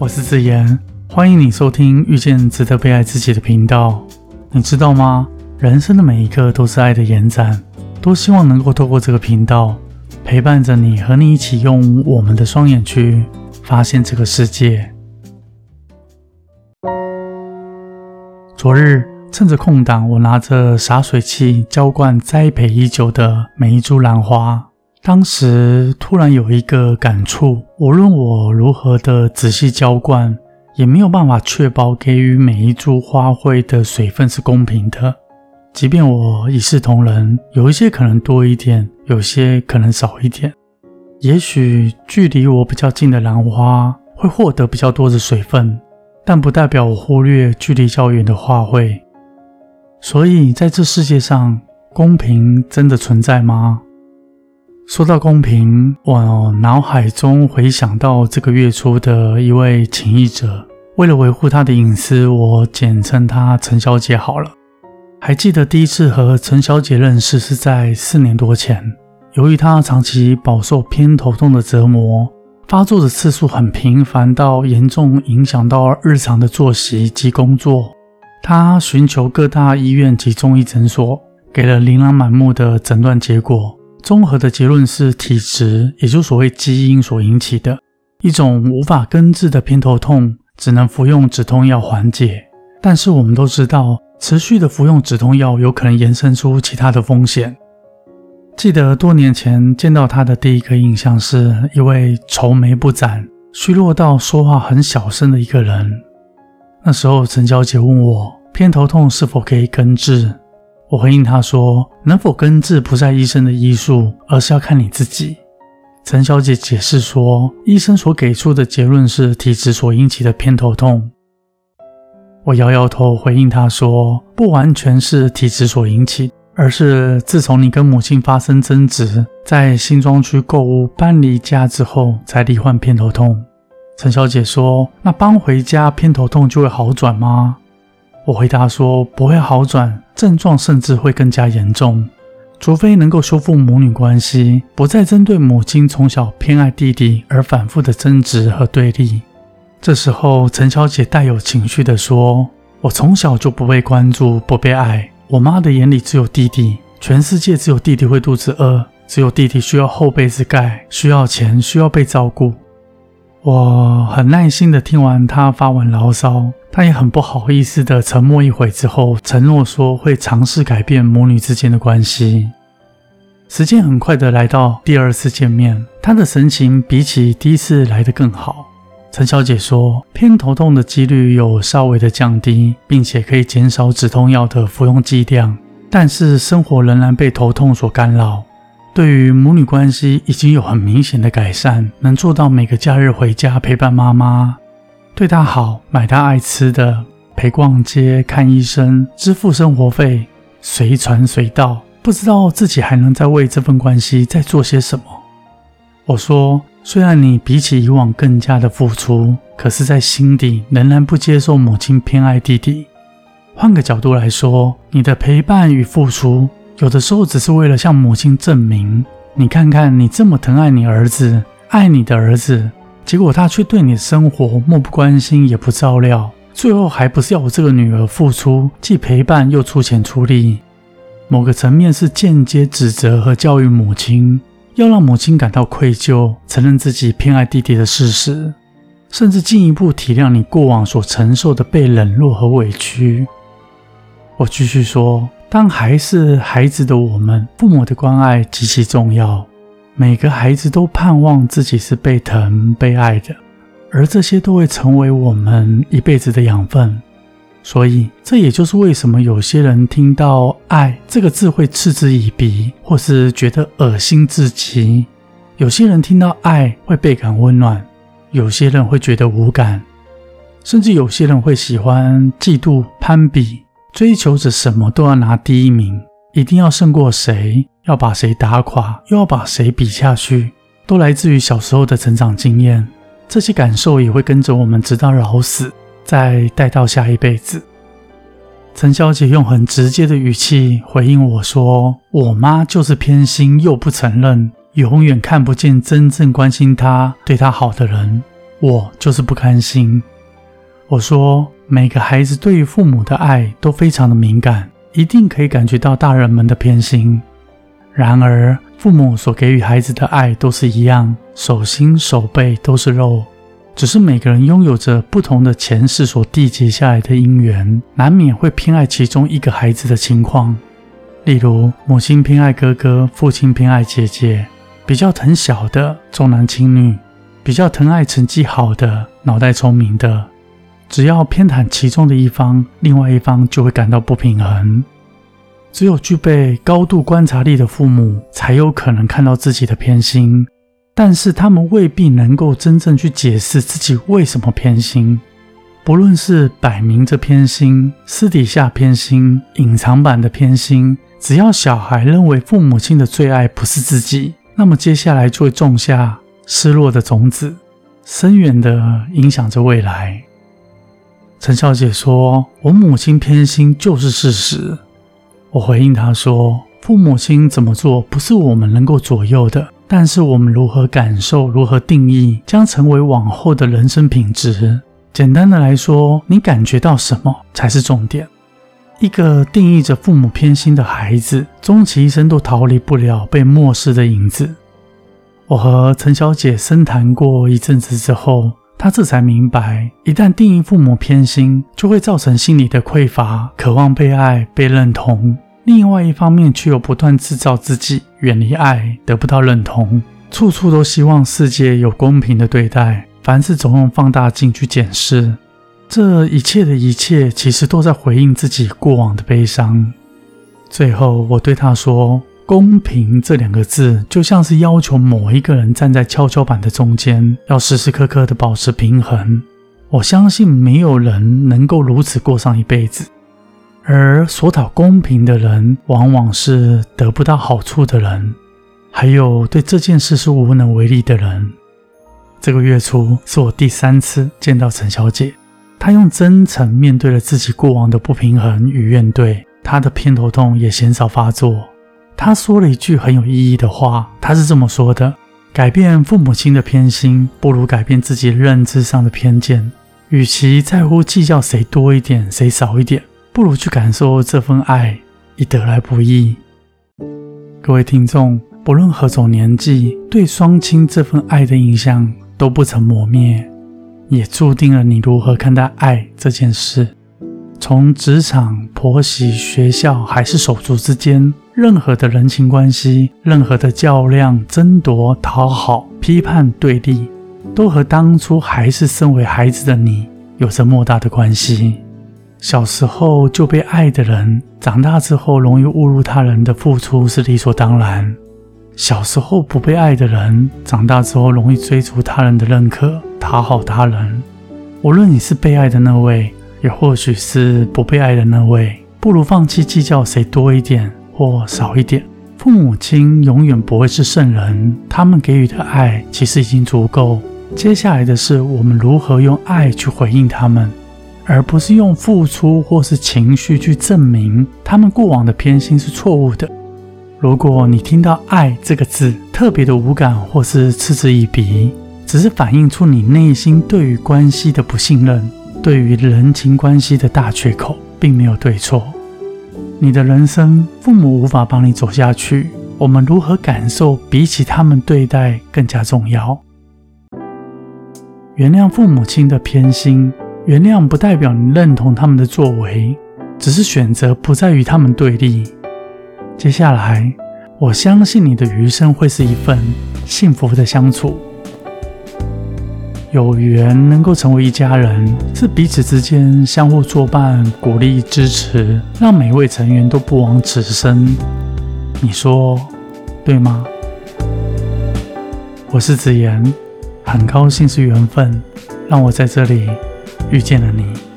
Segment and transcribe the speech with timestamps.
[0.00, 4.00] 我是子言，欢迎你收听遇见值得被爱自己的频道。
[4.52, 5.26] 你知道吗？
[5.58, 7.60] 人生的每一刻都是爱的延展，
[8.00, 9.76] 多希望能够透过这个频道
[10.24, 13.24] 陪伴着你，和你一起用我们的双眼去
[13.64, 14.94] 发现这个世界。
[18.56, 24.67] 昨日趁着空档，我拿着洒水器浇灌栽培已久的每一株兰花。
[25.08, 30.36] 当时突然有一个感触：无论我如何的仔细浇灌，
[30.74, 35.14] 也没有办法确保给予每一株花卉的水分是公平的。
[35.72, 40.52] 即便我一视同仁，有一些可能多一点，有些可能少一点。
[41.20, 45.80] 也许距离我比较近的兰花会获得比较多的水分，
[46.22, 49.00] 但不代表我忽略距离较远的花卉。
[50.02, 51.58] 所以，在这世界上，
[51.94, 53.80] 公平真的存在吗？
[54.88, 64.50] 说到公平，我脑海中回想到这个月初的一位情谊者，为了维护他的隐私，我简称他陈小姐好了。
[65.20, 68.82] 还记得第一次和陈小姐认识是在四年多前，
[69.34, 72.26] 由于她长期饱受偏头痛的折磨，
[72.66, 77.92] 发作的次数很频繁，到严重影响到日常的作息及工作。
[78.42, 81.20] 她寻求各大医院及中医诊所，
[81.52, 83.77] 给了琳琅满目的诊断结果。
[84.02, 87.78] 综合的结论是体质，也就所谓基因所引起的
[88.22, 92.44] 一种无法根治的偏头痛，只能服用止痛药缓解。
[92.80, 97.56] 但是我们都知道，持续的服用止痛药有可能延伸出其他的风险。
[98.56, 105.90] 记得多年前见到他的第一个印象，是一位愁眉不展、虚弱到说话很小声的一个人。
[106.84, 110.32] 那时候陈小姐问我，偏头痛是否可以根治？
[110.90, 115.36] 我回应他说：“能否根治不在医生的医术，而是要看你自己。”
[116.02, 121.10] 陈小姐解释说：“医生所给出的结论是体质所引起的偏头痛。”
[122.44, 133.44] 我摇摇头回应她说：“不完全是体质所引起，而是自从你跟母亲发生争执，在新庄区购物搬离家之后，才罹患偏头痛。”
[133.98, 137.58] 陈小姐说：“那搬回家偏头痛就会好转吗？”
[138.28, 142.06] 我回答说：“不会好转，症状甚至会更加严重，
[142.60, 149.22] 除非能够修复母女关系，不再针对母亲从小偏爱弟弟而反复的争执和对立。”
[149.80, 152.46] 这时候，陈小姐带有情绪的说
[152.82, 155.10] ：“我从小就不被关注，不被爱。
[155.28, 162.52] 我妈的眼里只有弟弟，全世界只有弟弟会肚子饿，只有弟弟需要厚被子盖，需要钱，需要被照顾。”
[163.40, 166.52] 我很耐心的听完她发完牢骚。
[166.78, 172.48] 他也很不好意思的沉默一会之后，承诺说会尝试改变母女之间的关系。
[173.48, 178.64] 时间很快的来到第二次见面，他的神情比起第一次来的更好。
[179.10, 185.58] 陈小姐说，偏头痛的几率有稍微的降低，并且可以减少止痛药的服用剂量，
[185.90, 188.44] 但是生活仍然被头痛所干扰。
[188.94, 194.58] 对于母女关系已经有很明显的改善，能做到每个假日回家陪伴妈妈。
[195.18, 200.24] 对他好，买他爱吃的，陪逛街、看医生，支付生活费，
[200.60, 201.82] 随传随到。
[202.02, 205.04] 不知道自己还能再为这份关系再做些什么。
[206.06, 212.86] 我说，虽然你比起以往更加的付出，可是，在心底仍然不接受母亲偏爱弟弟。
[213.56, 216.48] 换个角度来说，你的陪伴与付出，
[216.78, 219.04] 有的时候只是为了向母亲证明：
[219.34, 222.70] 你看看，你这么疼爱你儿子，爱你的儿子。
[223.08, 230.58] 结果他却对你的生活漠不关心，也不照料，最后还不是要我这个女儿付出，既陪伴又出钱出力。
[231.26, 234.38] 某个层面是间接指责和教育母亲，
[234.74, 238.52] 要让母亲感到愧疚，承认自己偏爱弟弟的事实，
[239.08, 243.26] 甚至进一步体谅你过往所承受的被冷落和委屈。
[244.36, 249.47] 我继续说，当还是孩子的我们，父母的关爱极其重要。
[250.00, 253.34] 每个孩子都盼望自己是被疼、被爱的，
[253.90, 257.02] 而这些都会成为我们一辈子的养分。
[257.64, 265.04] 所以，这也就是为什么有些人听到“爱”这个字会嗤之以鼻，或是觉得恶心至极；
[265.56, 267.84] 有些人听到“爱”会倍感温暖，
[268.30, 269.82] 有些人会觉得无感，
[270.62, 276.00] 甚至有些人会喜欢嫉妒、攀比，追求着什么都要拿第一名，
[276.38, 277.68] 一定要胜过谁。
[277.84, 280.52] 要把谁打垮，又要把谁比下去，
[280.86, 282.86] 都来自于小时候的成长经验。
[283.26, 285.72] 这些感受也会跟着我们直到老死，
[286.04, 287.62] 再带到下一辈子。
[288.74, 298.22] 陈小姐用很直接的语气回应我说：“我妈就是偏心，又不承认，永远看不见真正关心她、对她好的人。
[298.60, 300.02] 我就是不甘心。
[300.88, 307.22] 我说，每个孩子对于父母的爱都非常的敏感，一定可以感觉到大人们的偏心。
[307.94, 313.24] 然而，父母所给予孩子的爱都是一样，手心手背都是肉，
[313.76, 320.56] 只是每个人拥有着不同的前世所缔结下来的因缘，难免会偏爱其中一个孩子的情况。
[321.22, 324.44] 例如，母亲偏爱哥哥，父亲偏爱姐姐，
[324.84, 326.98] 比较疼小的重男轻女，
[327.44, 330.26] 比较疼爱成绩好的、脑袋聪明的。
[330.88, 334.82] 只要偏袒其中的一方，另外一方就会感到不平衡。
[335.70, 340.46] 只有具备高度观察力的父母，才有可能看到自己的偏心，
[340.94, 345.20] 但是他们未必能够真正去解释自己为什么偏心。
[345.84, 350.96] 不论是摆明着偏心、私底下偏心、隐藏版的偏心。
[351.20, 357.54] 只要小孩认为父母亲的最爱不是自己，那么接下来就会种下失落的种子，
[358.04, 360.22] 深远的影响着未来。
[361.40, 364.76] 陈小姐说：“我母亲偏心就是事实。”
[365.50, 374.80] 我回应她说：“父母亲怎么做不是我们能够左右的，但是我们如何感受、如何定义，将成为往后的人生品质。
[375.12, 378.26] 简单的来说，你感觉到什么才是重点。”
[379.00, 384.52] 一个定义着父母偏心的孩子，终其一生都逃离不了被漠视的影子。
[385.46, 405.34] 我和陈小姐深谈过一阵子之后，他这才明白，一旦定义父母偏心，就会造成心理的匮乏，渴望被爱、被认同；另外一方面，却又不断制造自己远离爱、得不到认同，处处都希望世界有公平的对待，凡事总用放大镜去检视。
[405.88, 409.92] 这一切的一切，其实都在回应自己过往的悲伤。
[410.70, 419.42] 最后，我对他说：“公平这两个字，就像是要求某一个人站在跷跷板的中间，要时时刻刻的保持平衡。
[419.90, 423.06] 我相信没有人能够如此过上一辈子。
[423.84, 428.34] 而所讨公平的人，往往是得不到好处的人，
[428.90, 431.52] 还有对这件事是无能为力的人。”
[432.40, 435.34] 这个月初，是我第三次见到陈小姐。
[435.78, 441.68] 她用真诚面对了自己过往的不平衡与怨怼，她的偏头痛也鲜少发作。
[442.20, 445.14] 他说了一句很有意义的话，他是这么说的：
[445.52, 449.70] 改变父母亲的偏心，不如改变自己认知上的偏见。
[450.08, 453.00] 与其在乎计较谁多一点，谁少一点，
[453.32, 454.98] 不如去感受这份爱
[455.36, 456.34] 已得来不易。
[457.62, 463.48] 各位听众，不论何种年纪，对双亲这份爱的印象都不曾磨灭。
[464.08, 466.88] 也注定了你如何看待爱这件事。
[467.60, 477.08] 从职场、婆媳、学校，还是手足之间，任何的人情关系，任何的较量、争夺、讨好、批判、对立，
[477.52, 480.06] 都和当初还是身为孩子的你
[480.36, 481.74] 有着莫大的关系。
[482.38, 488.14] 小时候就被爱的人，长大之后容易误入他人的付出是理所当然。
[488.76, 494.22] 小时候不被爱的人，长大之后容易追逐他人的认可，讨好他人。
[494.82, 496.32] 无论你是被爱的那位，
[496.62, 502.00] 也或许是不被爱的那位，不如放弃计较谁多一点或少一点。
[502.36, 507.20] 父母亲永远不会是圣人，他们给予的爱其实已经足够。
[507.56, 510.70] 接下来的是我们如何用爱去回应他们，
[511.24, 516.48] 而不是用付出或是情绪去证明他们过往的偏心是错误的。
[517.18, 521.72] 如果你听到“爱”这个字特别的无感，或是嗤之以鼻，
[522.06, 525.28] 只是反映出你内心对于关系的不信任，
[525.60, 528.84] 对于人情关系的大缺口，并没有对错。
[529.80, 536.36] 你的人生，父母无法帮你走下去，我们如何感受，比起他们对待更加重要。
[538.34, 540.12] 原谅父母亲的偏心，
[540.46, 542.98] 原谅不代表你认同他们的作为，
[543.38, 545.44] 只是选择不再与他们对立。
[546.36, 547.12] 接下来，
[547.60, 549.56] 我相信你的余生会是一份
[550.04, 551.16] 幸福的相处。
[553.10, 561.16] 有缘能够成为一家人，是彼此之间相互作伴、鼓励、支持，让每位成员都不枉此生。
[562.02, 562.60] 你说
[563.24, 563.64] 对吗？
[565.70, 566.42] 我是子言，
[567.02, 568.42] 很高兴是缘分，
[568.90, 569.70] 让我在这里
[570.30, 571.07] 遇见了你。